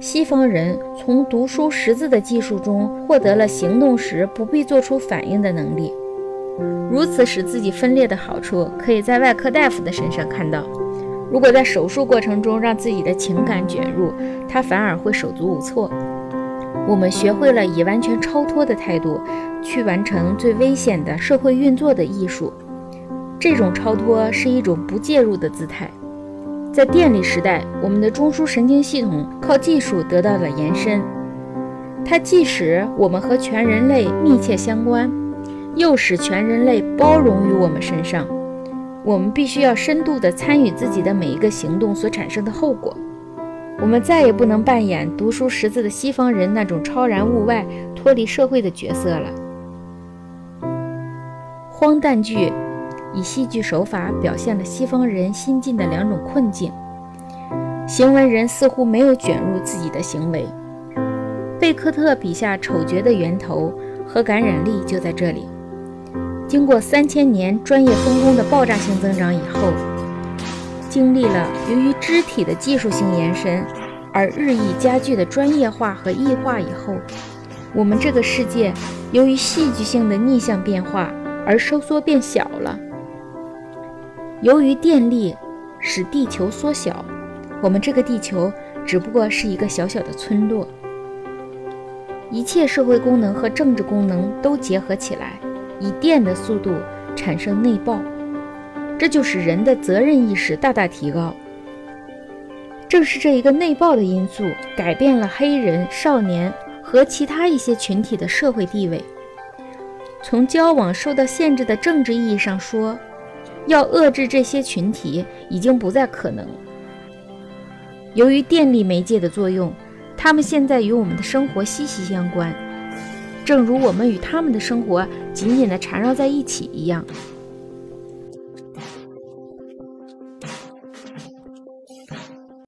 [0.00, 5.92] 西方人从读书识字的技术中获得了行动时不必做出反应的能力。
[6.90, 10.64] 如此使自己分裂的好处，可以在外科大夫的身上看到。
[11.30, 14.10] 如果在手术过程中让自己的情感卷入，
[14.48, 15.90] 他反而会手足无措。
[16.88, 19.20] 我们学会了以完全超脱的态度
[19.62, 22.50] 去完成最危险的社会运作的艺术。
[23.38, 25.90] 这种超脱是一种不介入的姿态。
[26.72, 31.02] 在电力时代，我们的中枢神经系统靠技术得到了延伸，
[32.04, 35.10] 它既使我们和全人类密切相关，
[35.74, 38.24] 又使全人类包容于我们身上。
[39.04, 42.96] 我们必须要深度地参与自己的每一个行动所产生的后果。
[43.80, 47.66] 我们再也不能扮演读书识字的西方人那种超然物外、
[47.96, 49.28] 脱离社会的角色了。
[51.68, 52.52] 荒诞剧
[53.14, 56.72] 以戏剧手法表现了西方人新进的两种困境。
[57.86, 60.46] 行为人似乎没有卷入自己的行为。
[61.58, 63.72] 贝克特笔下丑角的源头
[64.06, 65.48] 和感染力就在这里。
[66.46, 69.72] 经过三千年专业分工的爆炸性增长以后，
[70.88, 73.64] 经历了由于肢体的技术性延伸
[74.12, 76.94] 而日益加剧的专业化和异化以后，
[77.74, 78.72] 我们这个世界
[79.12, 81.12] 由于戏剧性的逆向变化
[81.46, 82.78] 而收缩变小了。
[84.42, 85.36] 由于电力
[85.78, 87.04] 使地球缩小，
[87.62, 88.50] 我们这个地球
[88.86, 90.66] 只不过是一个小小的村落。
[92.30, 95.38] 一切社会功能和政治功能都结合起来。
[95.78, 96.74] 以电的速度
[97.16, 97.98] 产生内爆，
[98.98, 101.34] 这就使人的责任意识大大提高。
[102.86, 104.44] 正是这一个内爆的因素，
[104.76, 106.52] 改变了黑人、少年
[106.82, 109.02] 和其他一些群体的社会地位。
[110.22, 112.98] 从交往受到限制的政治意义上说，
[113.66, 116.46] 要遏制这些群体已经不再可能。
[118.14, 119.72] 由于电力媒介的作用，
[120.16, 122.54] 他们现在与我们的生活息息相关。
[123.44, 127.04] 正如我们与他们的生活紧紧地缠绕在一起一样。